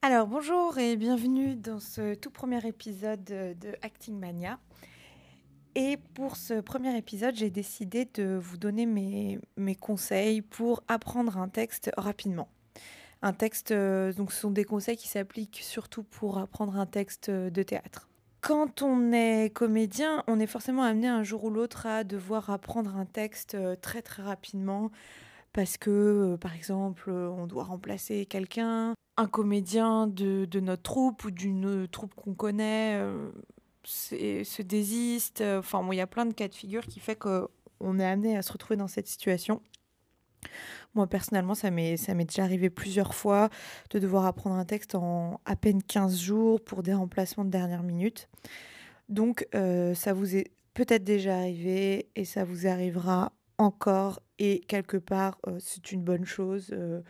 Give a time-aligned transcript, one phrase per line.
[0.00, 4.60] Alors bonjour et bienvenue dans ce tout premier épisode de Acting Mania.
[5.74, 11.36] Et pour ce premier épisode, j'ai décidé de vous donner mes, mes, conseils pour apprendre
[11.36, 12.48] un texte rapidement.
[13.22, 17.28] Un texte, euh, donc ce sont des conseils qui s'appliquent surtout pour apprendre un texte
[17.28, 18.08] de théâtre.
[18.40, 22.96] Quand on est comédien, on est forcément amené un jour ou l'autre à devoir apprendre
[22.96, 24.92] un texte euh, très très rapidement
[25.52, 31.24] parce que, euh, par exemple, on doit remplacer quelqu'un, un comédien de, de notre troupe
[31.24, 32.98] ou d'une troupe qu'on connaît
[33.84, 35.42] se désiste.
[35.42, 38.42] Enfin, il y a plein de cas de figure qui fait qu'on est amené à
[38.42, 39.60] se retrouver dans cette situation.
[40.94, 43.50] Moi, personnellement, ça m'est déjà arrivé plusieurs fois
[43.90, 47.82] de devoir apprendre un texte en à peine 15 jours pour des remplacements de dernière
[47.82, 48.28] minute.
[49.08, 54.20] Donc, euh, ça vous est peut-être déjà arrivé et ça vous arrivera encore.
[54.38, 56.70] Et quelque part, euh, c'est une bonne chose.
[56.72, 57.00] Euh,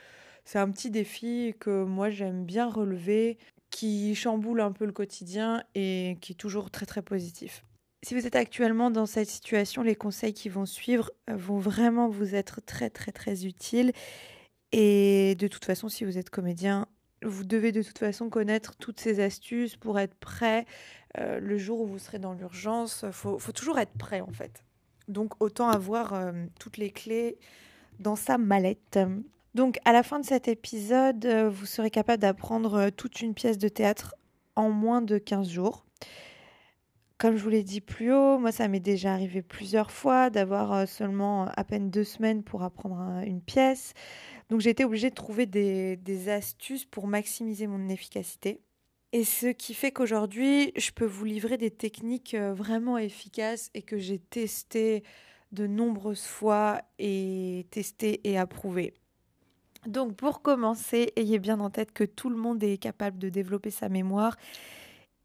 [0.48, 3.36] c'est un petit défi que moi, j'aime bien relever
[3.68, 7.66] qui chamboule un peu le quotidien et qui est toujours très très positif.
[8.02, 12.08] Si vous êtes actuellement dans cette situation, les conseils qui vont suivre euh, vont vraiment
[12.08, 13.92] vous être très très très utiles.
[14.72, 16.86] Et de toute façon, si vous êtes comédien,
[17.22, 20.64] vous devez de toute façon connaître toutes ces astuces pour être prêt
[21.18, 23.04] euh, le jour où vous serez dans l'urgence.
[23.06, 24.64] Il faut, toujours être prêt en fait.
[25.08, 27.36] Donc autant avoir euh, toutes les clés
[28.00, 28.98] dans sa mallette.
[29.54, 33.34] Donc à la fin de cet épisode, euh, vous serez capable d'apprendre euh, toute une
[33.34, 34.14] pièce de théâtre
[34.56, 35.86] en moins de 15 jours.
[37.16, 40.72] Comme je vous l'ai dit plus haut, moi ça m'est déjà arrivé plusieurs fois d'avoir
[40.72, 43.94] euh, seulement à peine deux semaines pour apprendre une pièce.
[44.50, 48.60] Donc j'ai été obligée de trouver des, des astuces pour maximiser mon efficacité.
[49.12, 53.96] Et ce qui fait qu'aujourd'hui, je peux vous livrer des techniques vraiment efficaces et que
[53.96, 55.02] j'ai testées
[55.52, 58.92] de nombreuses fois et testées et approuvées.
[59.86, 63.70] Donc pour commencer, ayez bien en tête que tout le monde est capable de développer
[63.70, 64.36] sa mémoire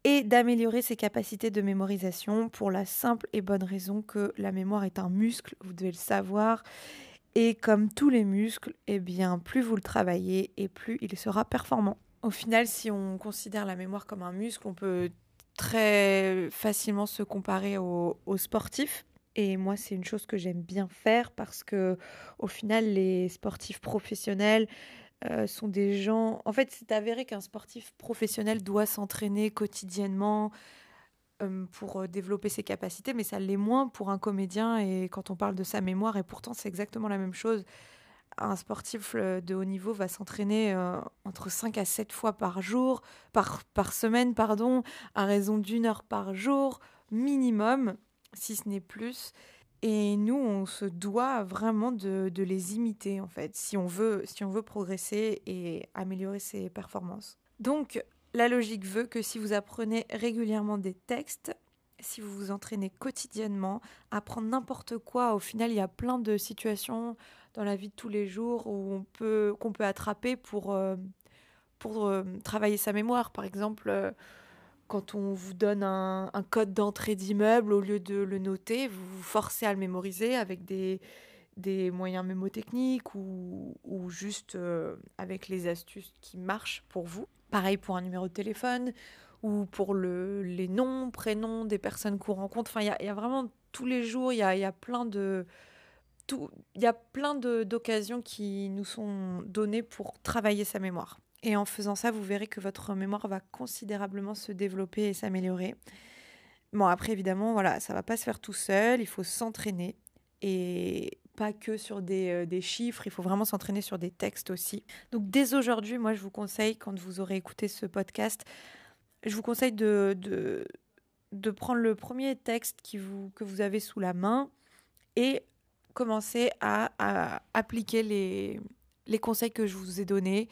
[0.04, 4.84] et d'améliorer ses capacités de mémorisation pour la simple et bonne raison que la mémoire
[4.84, 6.62] est un muscle, vous devez le savoir.
[7.34, 11.44] Et comme tous les muscles, eh bien plus vous le travaillez et plus il sera
[11.44, 11.96] performant.
[12.22, 15.10] Au final, si on considère la mémoire comme un muscle, on peut
[15.56, 19.04] très facilement se comparer aux, sportifs.
[19.36, 21.98] Et moi, c'est une chose que j'aime bien faire parce que,
[22.38, 24.68] au final, les sportifs professionnels
[25.30, 26.42] euh, sont des gens.
[26.44, 30.52] En fait, c'est avéré qu'un sportif professionnel doit s'entraîner quotidiennement
[31.42, 34.78] euh, pour euh, développer ses capacités, mais ça l'est moins pour un comédien.
[34.78, 37.64] Et quand on parle de sa mémoire, et pourtant, c'est exactement la même chose.
[38.36, 40.74] Un sportif de haut niveau va s'entraîner
[41.24, 43.00] entre 5 à 7 fois par jour,
[43.32, 44.82] par, par semaine, pardon,
[45.14, 46.80] à raison d'une heure par jour
[47.12, 47.96] minimum
[48.36, 49.32] si ce n'est plus.
[49.82, 54.42] Et nous, on se doit vraiment de, les imiter, en fait, si on, veut, si
[54.42, 57.38] on veut progresser et améliorer ses performances.
[57.60, 58.02] Donc,
[58.32, 61.54] la logique veut que si vous apprenez régulièrement des textes,
[62.00, 63.80] si vous vous entraînez quotidiennement,
[64.10, 67.16] apprendre n'importe quoi, au final, il y a plein de situations
[67.54, 70.96] dans la vie de tous les jours où on peut, qu'on peut attraper pour, euh,
[71.78, 73.30] pour euh, travailler sa mémoire.
[73.30, 74.10] Par exemple, euh,
[74.88, 79.22] quand on vous donne un, code d'entrée d'immeuble, au lieu de le noter, vous vous
[79.22, 81.00] forcez à le mémoriser avec des,
[81.90, 83.74] moyens mémotechniques ou,
[84.08, 87.26] juste euh, avec les astuces qui marchent pour vous.
[87.50, 88.92] Pareil pour un numéro de téléphone
[89.42, 92.70] ou pour le, les noms, prénoms des personnes qu'on rencontre.
[92.70, 95.46] Enfin, il y, a, vraiment tous les jours, il y a plein de...
[96.74, 101.20] Il y a plein d'occasions qui nous sont données pour travailler sa mémoire.
[101.44, 105.74] Et en faisant ça, vous verrez que votre mémoire va considérablement se développer et s'améliorer.
[106.72, 109.02] Bon, après, évidemment, voilà, ça va pas se faire tout seul.
[109.02, 109.94] Il faut s'entraîner
[110.40, 113.06] et pas que sur des, euh, des chiffres.
[113.06, 114.84] Il faut vraiment s'entraîner sur des textes aussi.
[115.12, 118.44] Donc, dès aujourd'hui, moi, je vous conseille, quand vous aurez écouté ce podcast,
[119.22, 120.66] je vous conseille de, de,
[121.32, 124.50] de prendre le premier texte qui vous, que vous avez sous la main
[125.16, 125.42] et
[125.92, 128.60] commencer à, à appliquer les,
[129.06, 130.48] les conseils que je vous ai donnés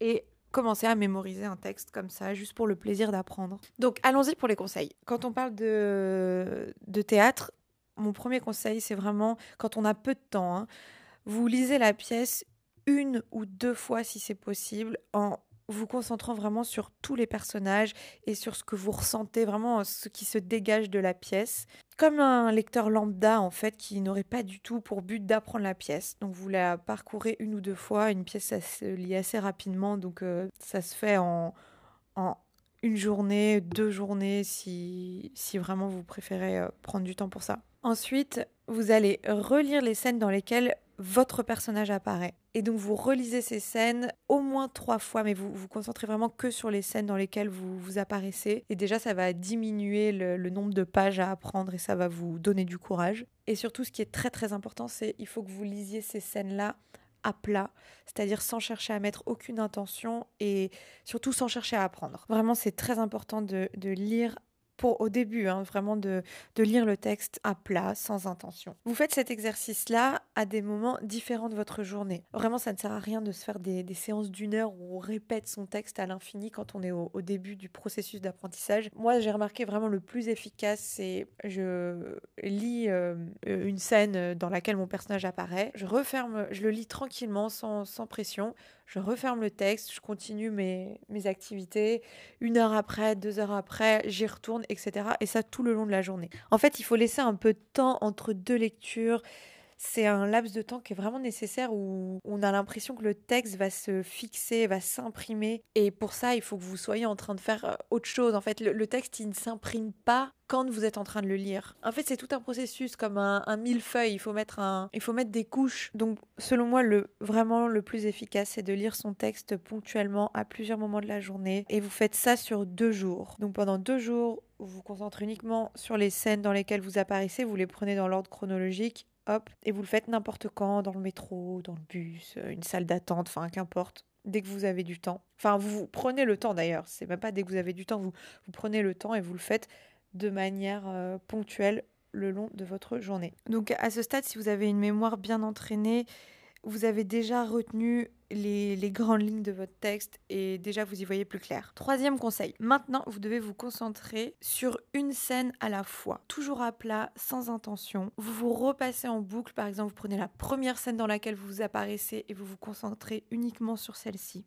[0.00, 3.58] et commencer à mémoriser un texte comme ça, juste pour le plaisir d'apprendre.
[3.78, 4.92] Donc allons-y pour les conseils.
[5.04, 7.52] Quand on parle de, de théâtre,
[7.96, 10.66] mon premier conseil, c'est vraiment, quand on a peu de temps, hein,
[11.26, 12.44] vous lisez la pièce
[12.86, 17.92] une ou deux fois si c'est possible, en vous concentrant vraiment sur tous les personnages
[18.26, 21.66] et sur ce que vous ressentez, vraiment ce qui se dégage de la pièce.
[21.96, 25.74] Comme un lecteur lambda, en fait, qui n'aurait pas du tout pour but d'apprendre la
[25.74, 26.16] pièce.
[26.20, 28.10] Donc vous la parcourez une ou deux fois.
[28.10, 31.54] Une pièce, ça se lit assez rapidement, donc euh, ça se fait en,
[32.16, 32.36] en
[32.82, 37.58] une journée, deux journées, si, si vraiment vous préférez euh, prendre du temps pour ça.
[37.82, 42.34] Ensuite, vous allez relire les scènes dans lesquelles votre personnage apparaît.
[42.58, 46.28] Et donc vous relisez ces scènes au moins trois fois, mais vous vous concentrez vraiment
[46.28, 48.64] que sur les scènes dans lesquelles vous vous apparaissez.
[48.68, 52.40] Et déjà, ça va diminuer le, nombre de pages à apprendre et ça va vous
[52.40, 53.26] donner du courage.
[53.46, 56.18] Et surtout, ce qui est très très important, c'est il faut que vous lisiez ces
[56.18, 56.74] scènes-là
[57.22, 57.70] à plat,
[58.06, 60.72] c'est-à-dire sans chercher à mettre aucune intention et
[61.04, 62.26] surtout sans chercher à apprendre.
[62.28, 64.36] Vraiment, c'est très important de, de lire
[64.78, 66.22] pour au début, hein, vraiment de,
[66.56, 68.76] lire le texte à plat, sans intention.
[68.84, 72.24] Vous faites cet exercice-là à des moments différents de votre journée.
[72.32, 74.98] Vraiment, ça ne sert à rien de se faire des, séances d'une heure où on
[75.00, 78.88] répète son texte à l'infini quand on est au, début du processus d'apprentissage.
[78.94, 84.76] Moi, j'ai remarqué vraiment le plus efficace, c'est je lis euh, une scène dans laquelle
[84.76, 88.54] mon personnage apparaît, je referme, je le lis tranquillement, sans pression,
[88.88, 92.02] je referme le texte, je continue mes, mes activités.
[92.40, 95.10] Une heure après, deux heures après, j'y retourne, etc.
[95.20, 96.30] Et ça tout le long de la journée.
[96.50, 99.22] En fait, il faut laisser un peu de temps entre deux lectures
[99.78, 103.14] c'est un laps de temps qui est vraiment nécessaire où on a l'impression que le
[103.14, 105.62] texte va se fixer, va s'imprimer.
[105.76, 108.34] Et pour ça, il faut que vous soyez en train de faire euh, autre chose.
[108.34, 111.36] En fait, le, texte, il ne s'imprime pas quand vous êtes en train de le
[111.36, 111.76] lire.
[111.84, 114.14] En fait, c'est tout un processus comme un, un millefeuille.
[114.14, 115.90] Il faut mettre un, il faut mettre des couches.
[115.94, 120.44] Donc, selon moi, le vraiment le plus efficace, c'est de lire son texte ponctuellement à
[120.44, 121.66] plusieurs moments de la journée.
[121.68, 123.36] Et vous faites ça sur deux jours.
[123.38, 127.44] Donc, pendant deux jours, vous vous concentrez uniquement sur les scènes dans lesquelles vous apparaissez.
[127.44, 129.06] Vous les prenez dans l'ordre chronologique
[129.64, 132.86] et vous le faites n'importe quand, dans le métro, dans le bus, euh, une salle
[132.86, 135.22] d'attente, enfin qu'importe, dès que vous avez du temps.
[135.38, 137.86] Enfin, vous, vous prenez le temps d'ailleurs, c'est même pas dès que vous avez du
[137.86, 138.12] temps, vous,
[138.46, 139.68] vous prenez le temps et vous le faites
[140.14, 143.34] de manière euh, ponctuelle le long de votre journée.
[143.48, 146.06] Donc à ce stade, si vous avez une mémoire bien entraînée,
[146.64, 151.24] vous avez déjà retenu les, grandes lignes de votre texte et déjà vous y voyez
[151.24, 151.72] plus clair.
[151.74, 156.72] Troisième conseil, maintenant vous devez vous concentrer sur une scène à la fois, toujours à
[156.72, 158.12] plat, sans intention.
[158.16, 161.46] Vous vous repassez en boucle, par exemple vous prenez la première scène dans laquelle vous
[161.46, 164.44] vous apparaissez et vous vous concentrez uniquement sur celle-ci.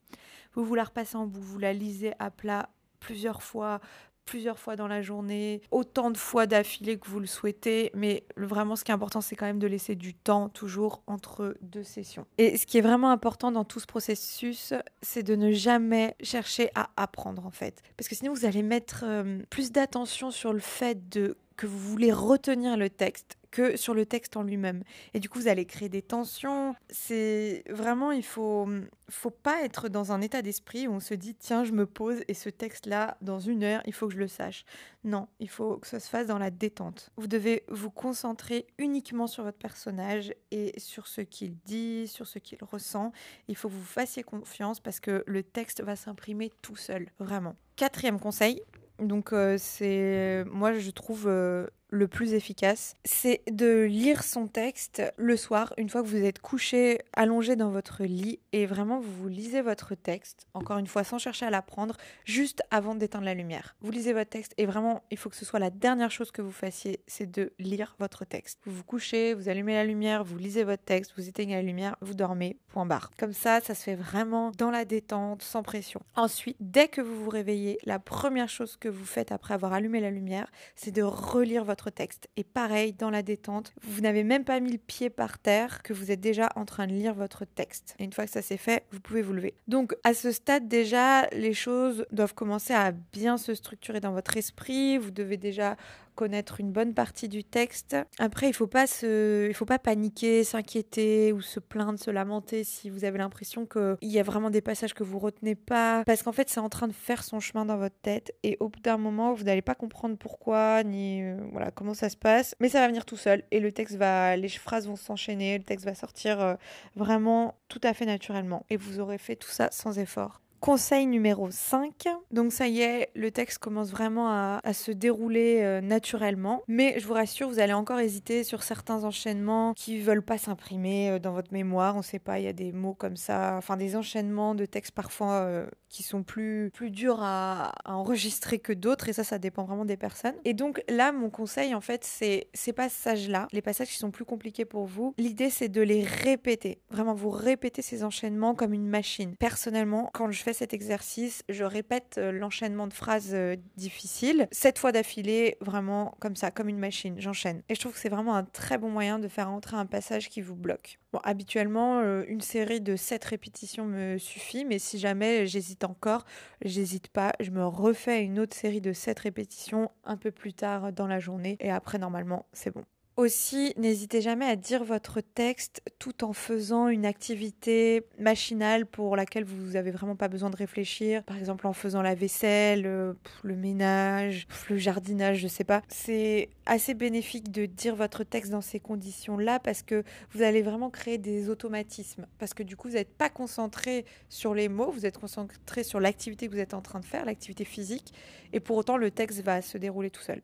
[0.54, 2.70] Vous vous la repassez en boucle, vous la lisez à plat
[3.00, 3.82] plusieurs fois,
[4.26, 8.76] plusieurs fois dans la journée, autant de fois d'affilée que vous le souhaitez, mais vraiment
[8.76, 12.26] ce qui est important c'est quand même de laisser du temps toujours entre deux sessions.
[12.38, 16.70] Et ce qui est vraiment important dans tout ce processus, c'est de ne jamais chercher
[16.76, 20.60] à apprendre en fait, parce que sinon vous allez mettre euh, plus d'attention sur le
[20.60, 24.84] fait de que vous voulez retenir le texte que sur le texte en lui-même.
[25.14, 26.74] Et du coup, vous allez créer des tensions.
[26.90, 28.68] C'est vraiment, il faut,
[29.10, 32.24] faut pas être dans un état d'esprit où on se dit, tiens, je me pose
[32.28, 34.64] et ce texte-là, dans une heure, il faut que je le sache.
[35.04, 37.12] Non, il faut que ça se fasse dans la détente.
[37.18, 42.40] Vous devez vous concentrer uniquement sur votre personnage et sur ce qu'il dit, sur ce
[42.40, 43.12] qu'il ressent.
[43.48, 47.56] Il faut que vous fassiez confiance parce que le texte va s'imprimer tout seul, vraiment.
[47.76, 48.62] Quatrième conseil,
[49.02, 55.04] donc euh, c'est moi je trouve euh, le plus efficace, c'est de lire son texte
[55.18, 59.12] le soir, une fois que vous êtes couché, allongé dans votre lit, et vraiment vous,
[59.12, 63.34] vous lisez votre texte, encore une fois sans chercher à l'apprendre, juste avant d'éteindre la
[63.34, 63.76] lumière.
[63.82, 66.42] Vous lisez votre texte, et vraiment il faut que ce soit la dernière chose que
[66.42, 68.60] vous fassiez, c'est de lire votre texte.
[68.66, 71.98] Vous vous couchez, vous allumez la lumière, vous lisez votre texte, vous éteignez la lumière,
[72.02, 73.12] vous dormez, point barre.
[73.18, 76.02] Comme ça, ça se fait vraiment dans la détente, sans pression.
[76.16, 80.00] Ensuite, dès que vous vous réveillez, la première chose que vous faites après avoir allumé
[80.00, 82.30] la lumière, c'est de relire votre texte.
[82.38, 85.94] Et pareil, dans la détente, vous n'avez même pas mis le pied par terre que
[85.94, 87.96] vous êtes déjà en train de lire votre texte.
[88.00, 89.54] Une fois que ça c'est fait, vous pouvez vous lever.
[89.68, 94.38] Donc à ce stade déjà, les choses doivent commencer à bien se structurer dans votre
[94.38, 94.98] esprit.
[94.98, 95.78] Vous devez déjà
[96.16, 97.96] connaître une bonne partie du texte.
[98.20, 102.90] Après, il faut pas se, faut pas paniquer, s'inquiéter ou se plaindre, se lamenter si
[102.90, 106.32] vous avez l'impression qu'il y a vraiment des passages que vous retenez pas, parce qu'en
[106.32, 108.98] fait, c'est en train de faire son chemin dans votre tête et au bout d'un
[108.98, 112.80] moment, vous n'allez pas comprendre pourquoi ni euh, voilà comment ça se passe, mais ça
[112.80, 115.96] va venir tout seul et le texte va, les phrases vont s'enchaîner, le texte va
[115.96, 116.56] sortir euh,
[116.96, 120.42] vraiment tout à fait naturellement et vous aurez fait tout ça sans effort.
[120.62, 122.08] Conseil numéro 5.
[122.30, 126.62] Donc ça y est, le texte commence vraiment à, se dérouler euh, naturellement.
[126.68, 131.10] Mais je vous rassure, vous allez encore hésiter sur certains enchaînements qui veulent pas s'imprimer
[131.10, 131.98] euh, dans votre mémoire.
[131.98, 134.92] On sait pas, il y a des mots comme ça, enfin des enchaînements de textes
[134.92, 139.10] parfois euh, qui sont plus, plus durs à, à enregistrer que d'autres.
[139.10, 140.36] Et ça, ça dépend vraiment des personnes.
[140.46, 144.26] Et donc là, mon conseil, en fait, c'est ces passages-là, les passages qui sont plus
[144.26, 145.16] compliqués pour vous.
[145.18, 146.82] L'idée, c'est de les répéter.
[146.92, 149.36] Vraiment, vous répétez ces enchaînements comme une machine.
[149.38, 154.80] Personnellement, quand je fais cet exercice, je répète euh, l'enchaînement de phrases euh, difficiles, sept
[154.80, 157.62] fois d'affilée, vraiment comme ça, comme une machine, j'enchaîne.
[157.70, 160.30] Et je trouve que c'est vraiment un très bon moyen de faire entrer un passage
[160.30, 161.00] qui vous bloque.
[161.14, 166.26] Bon, habituellement, euh, une série de sept répétitions me suffit, mais si jamais j'hésite encore,
[166.64, 170.94] j'hésite pas, je me refais une autre série de sept répétitions un peu plus tard
[170.94, 172.84] dans la journée, et après, normalement, c'est bon.
[173.22, 179.44] Aussi, n'hésitez jamais à dire votre texte tout en faisant une activité machinale pour laquelle
[179.44, 181.24] vous n'avez vraiment pas besoin de réfléchir.
[181.26, 183.14] Par exemple, en faisant la vaisselle, euh,
[183.44, 185.84] le ménage, le jardinage, je sais pas.
[185.88, 190.90] C'est assez bénéfique de dire votre texte dans ces conditions-là parce que vous allez vraiment
[190.90, 192.26] créer des automatismes.
[192.40, 196.00] Parce que du coup, vous n'êtes pas concentré sur les mots, vous êtes concentré sur
[196.00, 198.16] l'activité que vous êtes en train de faire, l'activité physique.
[198.52, 200.42] Et pour autant, le texte va se dérouler tout seul.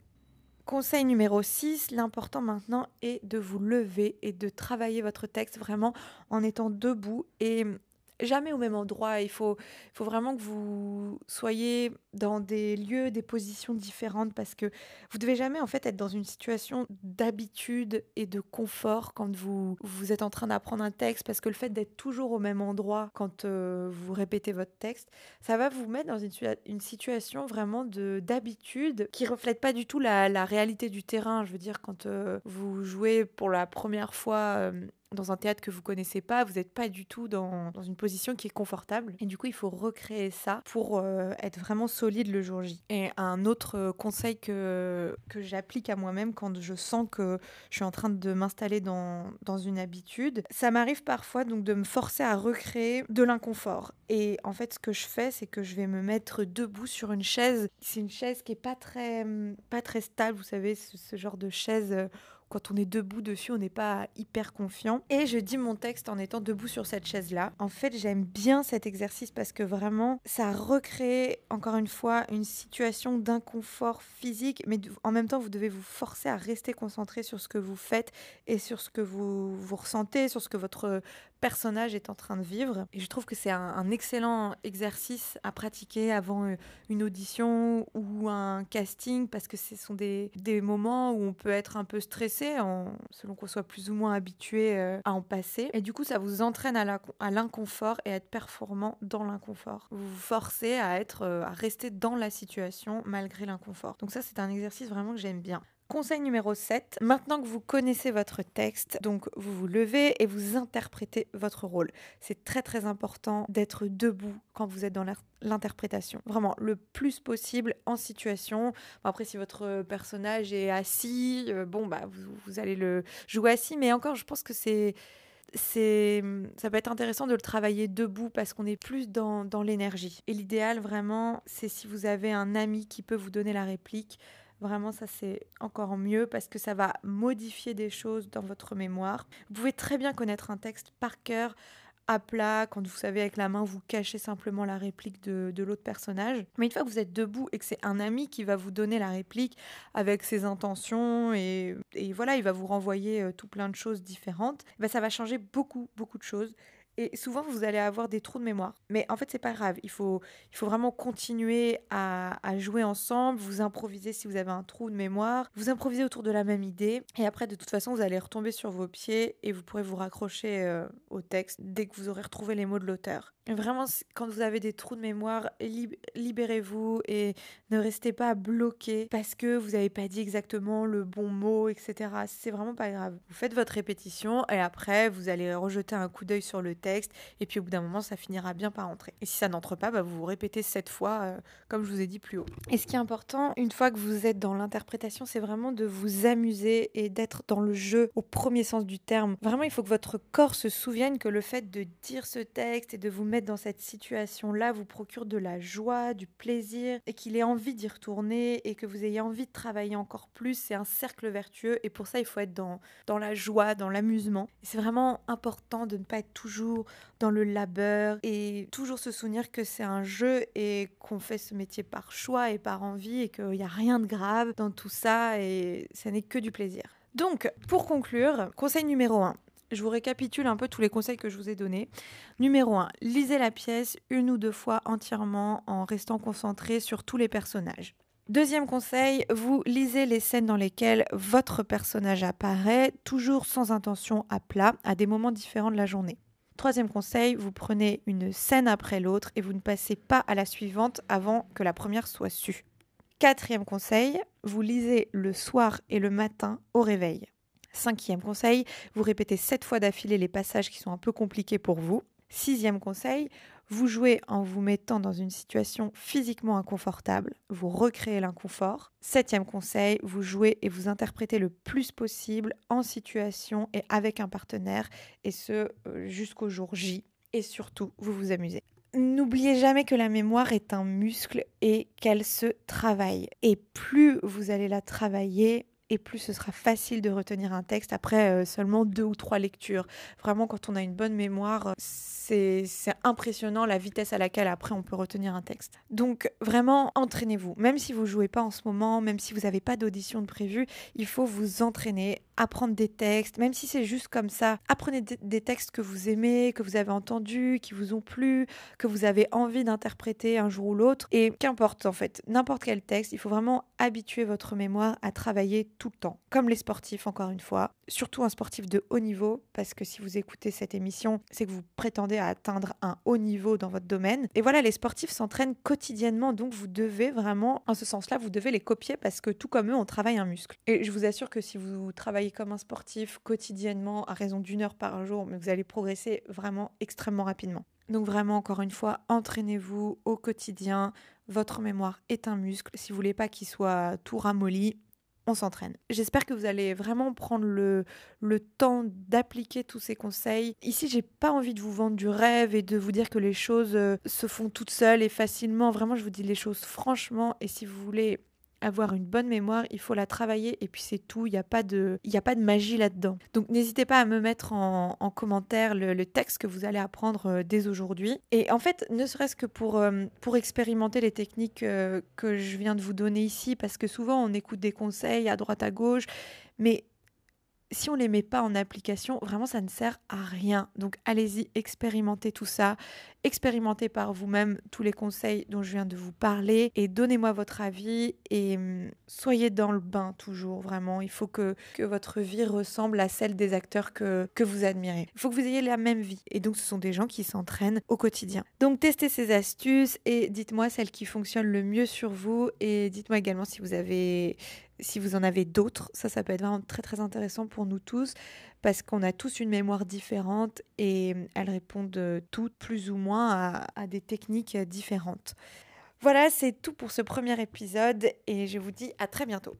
[0.68, 5.94] Conseil numéro 6, l'important maintenant est de vous lever et de travailler votre texte vraiment
[6.30, 7.64] en étant debout et
[8.22, 9.22] jamais au même endroit.
[9.22, 9.58] Il faut,
[9.94, 14.72] faut vraiment que vous soyez dans des lieux, des positions différentes parce que
[15.12, 19.78] vous devez jamais en fait être dans une situation d'habitude et de confort quand vous,
[19.82, 22.62] vous êtes en train d'apprendre un texte parce que le fait d'être toujours au même
[22.62, 25.10] endroit quand euh, vous répétez votre texte,
[25.42, 30.00] ça va vous mettre dans une, situation vraiment de d'habitude qui reflète pas du tout
[30.00, 31.44] la, la, réalité du terrain.
[31.46, 35.62] Je veux dire, quand euh, vous jouez pour la première fois euh, dans un théâtre
[35.62, 38.52] que vous connaissez pas, vous n'êtes pas du tout dans, dans, une position qui est
[38.52, 39.16] confortable.
[39.20, 42.84] Et du coup, il faut recréer ça pour euh, être vraiment solide le jour J.
[42.90, 47.78] Et un autre euh, conseil que, que j'applique à moi-même quand je sens que je
[47.78, 51.86] suis en train de m'installer dans, dans une habitude, ça m'arrive parfois donc de me
[51.86, 53.94] forcer à recréer de l'inconfort.
[54.10, 57.12] Et en fait, ce que je fais, c'est que je vais me mettre debout sur
[57.12, 57.70] une chaise.
[57.82, 59.26] C'est une chaise qui est pas très,
[59.70, 62.08] pas très stable, vous savez, ce, genre de chaise euh,
[62.50, 65.02] quand on est debout dessus, on n'est pas hyper confiant.
[65.10, 67.54] Et je dis mon texte en étant debout sur cette chaise-là.
[67.60, 72.44] En fait, j'aime bien cet exercice parce que vraiment, ça recrée encore une fois une
[72.44, 77.40] situation d'inconfort physique, mais en même temps, vous devez vous forcer à rester concentré sur
[77.40, 78.12] ce que vous faites
[78.48, 81.02] et sur ce que vous, vous ressentez, sur ce que votre
[81.40, 82.88] personnage est en train de vivre.
[82.94, 86.56] Et je trouve que c'est un, excellent exercice à pratiquer avant euh,
[86.90, 91.50] une audition ou un casting parce que ce sont des, des moments où on peut
[91.50, 92.56] être un peu stressé
[93.12, 95.70] selon qu'on soit plus ou moins habitué euh, à en passer.
[95.74, 99.88] Et du coup, ça vous entraîne à l'inconfort et à être performant dans l'inconfort.
[99.92, 103.96] Vous vous forcez à, être, euh, à rester dans la situation malgré l'inconfort.
[104.00, 105.62] Donc ça, c'est un exercice vraiment que j'aime bien.
[105.88, 110.58] Conseil numéro 7, maintenant que vous connaissez votre texte, donc vous vous levez et vous
[110.58, 111.92] interprétez votre rôle.
[112.20, 115.06] C'est très très important d'être debout quand vous êtes dans
[115.42, 116.22] l'interprétation.
[116.26, 118.74] Vraiment, le plus possible en situation.
[119.06, 123.78] après, si votre personnage est assis, euh, bon, bah, vous, vous allez le jouer assis,
[123.78, 124.94] mais encore, je pense que c'est
[125.56, 130.20] ça peut être intéressant de le travailler debout parce qu'on est plus dans l'énergie.
[130.28, 134.20] Et l'idéal vraiment, c'est si vous avez un ami qui peut vous donner la réplique,
[134.60, 139.28] Vraiment, ça c'est encore mieux parce que ça va modifier des choses dans votre mémoire.
[139.50, 141.56] Vous pouvez très bien connaître un texte par cœur,
[142.08, 145.84] à plat, quand vous savez avec la main, vous cachez simplement la réplique de, l'autre
[145.84, 146.46] personnage.
[146.58, 148.72] Mais une fois que vous êtes debout et que c'est un ami qui va vous
[148.72, 149.58] donner la réplique
[149.94, 151.76] avec ses intentions et,
[152.14, 155.38] voilà, il va vous renvoyer euh, tout plein de choses différentes, bah, ça va changer
[155.38, 156.56] beaucoup, beaucoup de choses.
[156.98, 158.74] Et souvent, vous allez avoir des trous de mémoire.
[158.90, 159.78] Mais en fait, c'est pas grave.
[159.84, 164.64] Il faut, il faut vraiment continuer à, jouer ensemble, vous improviser si vous avez un
[164.64, 167.04] trou de mémoire, vous improviser autour de la même idée.
[167.18, 169.96] Et après, de toute façon, vous allez retomber sur vos pieds et vous pourrez vous
[169.96, 173.36] raccrocher euh, au texte dès que vous aurez retrouvé les mots de l'auteur.
[173.48, 175.50] Vraiment, quand vous avez des trous de mémoire,
[176.16, 177.34] libérez-vous et
[177.70, 182.10] ne restez pas bloqué parce que vous n'avez pas dit exactement le bon mot, etc.
[182.28, 183.18] C'est vraiment pas grave.
[183.30, 186.87] Vous faites votre répétition et après, vous allez rejeter un coup d'œil sur le texte
[187.40, 189.14] et puis au bout d'un moment, ça finira bien par entrer.
[189.22, 192.02] Et si ça n'entre pas, bah, vous vous répétez cette fois, euh, comme je vous
[192.02, 192.46] ai dit plus haut.
[192.70, 195.86] Et ce qui est important, une fois que vous êtes dans l'interprétation, c'est vraiment de
[195.86, 199.36] vous amuser et d'être dans le jeu au premier sens du terme.
[199.42, 202.94] Vraiment, il faut que votre corps se souvienne que le fait de dire ce texte
[202.94, 207.14] et de vous mettre dans cette situation-là vous procure de la joie, du plaisir et
[207.14, 210.76] qu'il ait envie d'y retourner et que vous ayez envie de travailler encore plus, c'est
[210.76, 214.48] un cercle vertueux et pour ça il faut être dans, dans la joie, dans l'amusement.
[214.62, 216.77] C'est vraiment important de ne pas être toujours
[217.20, 221.54] dans le labeur et toujours se souvenir que c'est un jeu et qu'on fait ce
[221.54, 224.90] métier par choix et par envie et qu'il n'y a rien de grave dans tout
[224.90, 226.84] ça et ça n'est que du plaisir.
[227.16, 229.36] Donc, pour conclure, conseil numéro 1,
[229.72, 231.90] je vous récapitule un peu tous les conseils que je vous ai donnés.
[232.40, 237.18] Numéro 1, lisez la pièce une ou deux fois entièrement en restant concentré sur tous
[237.18, 237.96] les personnages.
[238.30, 244.42] Deuxième conseil, vous lisez les scènes dans lesquelles votre personnage apparaît, toujours sans intention à
[244.42, 246.18] plat, à des moments différents de la journée.
[246.58, 250.44] Troisième conseil, vous prenez une scène après l'autre et vous ne passez pas à la
[250.44, 252.66] suivante avant que la première soit sue.
[253.20, 257.28] Quatrième conseil, vous lisez le soir et le matin au réveil.
[257.74, 261.80] Cinquième conseil, vous répétez sept fois d'affilée les passages qui sont un peu compliqués pour
[261.80, 262.02] vous.
[262.28, 263.30] Sixième conseil,
[263.70, 268.94] Vous jouez en vous mettant dans une situation physiquement inconfortable, vous recréez l'inconfort.
[269.02, 274.30] Septième conseil, vous jouez et vous interprétez le plus possible en situation et avec un
[274.30, 274.88] partenaire,
[275.26, 277.04] et ce euh, jusqu'au jour J.
[277.34, 278.64] Et surtout, vous vous amusez.
[278.94, 283.28] N'oubliez jamais que la mémoire est un muscle et qu'elle se travaille.
[283.42, 287.94] Et plus vous allez la travailler, et plus ce sera facile de retenir un texte
[287.94, 289.88] après euh, seulement deux ou trois lectures.
[290.22, 292.66] Vraiment, quand on a une bonne mémoire, c'est
[293.04, 295.80] impressionnant la vitesse à laquelle après on peut retenir un texte.
[295.90, 297.54] Donc vraiment, entraînez-vous.
[297.58, 300.28] Même si vous jouez pas en ce moment, même si vous n'avez pas d'audition de
[300.28, 304.60] prévu, il faut vous entraîner, apprendre des textes, même si c'est juste comme ça.
[304.70, 308.88] Apprenez des textes que vous aimez, que vous avez entendus, qui vous ont plu, que
[308.88, 311.08] vous avez envie d'interpréter un jour ou l'autre.
[311.12, 315.68] Et qu'importe en fait, n'importe quel texte, il faut vraiment habituer votre mémoire à travailler
[315.78, 316.20] tout le temps.
[316.30, 317.72] Comme les sportifs, encore une fois.
[317.88, 321.52] Surtout un sportif de haut niveau, parce que si vous écoutez cette émission, c'est que
[321.52, 324.28] vous prétendez à atteindre un haut niveau dans votre domaine.
[324.36, 328.52] Et voilà, les sportifs s'entraînent quotidiennement, donc vous devez vraiment, en ce sens-là, vous devez
[328.52, 330.58] les copier parce que tout comme eux, on travaille un muscle.
[330.68, 334.62] Et je vous assure que si vous travaillez comme un sportif quotidiennement à raison d'une
[334.62, 337.66] heure par jour, mais vous allez progresser vraiment extrêmement rapidement.
[337.90, 340.94] Donc vraiment, encore une fois, entraînez-vous au quotidien.
[341.28, 342.72] Votre mémoire est un muscle.
[342.74, 344.78] Si vous voulez pas qu'il soit tout ramolli,
[345.28, 345.76] on s'entraîne.
[345.90, 347.86] J'espère que vous allez vraiment prendre le,
[348.22, 350.56] le temps d'appliquer tous ces conseils.
[350.62, 353.34] Ici, j'ai pas envie de vous vendre du rêve et de vous dire que les
[353.34, 355.72] choses euh, se font toutes seules et facilement.
[355.72, 357.36] Vraiment, je vous dis les choses franchement.
[357.42, 358.20] Et si vous voulez
[358.62, 361.44] avoir une bonne mémoire, il faut la travailler et puis c'est tout, il n'y a,
[361.44, 363.18] pas de, a pas de magie là-dedans.
[363.34, 367.44] Donc n'hésitez pas à me mettre en, commentaire le, texte que vous allez apprendre euh,
[367.44, 368.20] dès aujourd'hui.
[368.32, 372.58] Et en fait, ne serait-ce que pour, euh, pour expérimenter les techniques euh, que je
[372.58, 375.72] viens de vous donner ici, parce que souvent on écoute des conseils à droite à
[375.72, 376.06] gauche,
[376.60, 376.86] mais
[377.72, 380.70] si on ne les met pas en application, vraiment ça ne sert à rien.
[380.78, 382.78] Donc allez-y, expérimentez tout ça,
[383.28, 387.62] expérimentez par vous-même tous les conseils dont je viens de vous parler et donnez-moi votre
[387.62, 391.02] avis et hum, soyez dans le bain toujours, vraiment.
[391.02, 395.08] Il faut que, votre vie ressemble à celle des acteurs que, vous admirez.
[395.14, 397.24] Il faut que vous ayez la même vie et donc ce sont des gens qui
[397.24, 398.44] s'entraînent au quotidien.
[398.60, 403.18] Donc testez ces astuces et dites-moi celles qui fonctionnent le mieux sur vous et dites-moi
[403.18, 403.74] également si vous
[404.80, 407.80] si vous en avez d'autres, ça, ça peut être vraiment très très intéressant pour nous
[407.80, 408.14] tous
[408.62, 413.88] parce qu'on a tous une mémoire différente et elles répondent toutes plus ou moins à,
[413.88, 415.36] des techniques différentes.
[416.02, 419.56] Voilà, c'est tout pour ce premier épisode et je vous dis à très bientôt.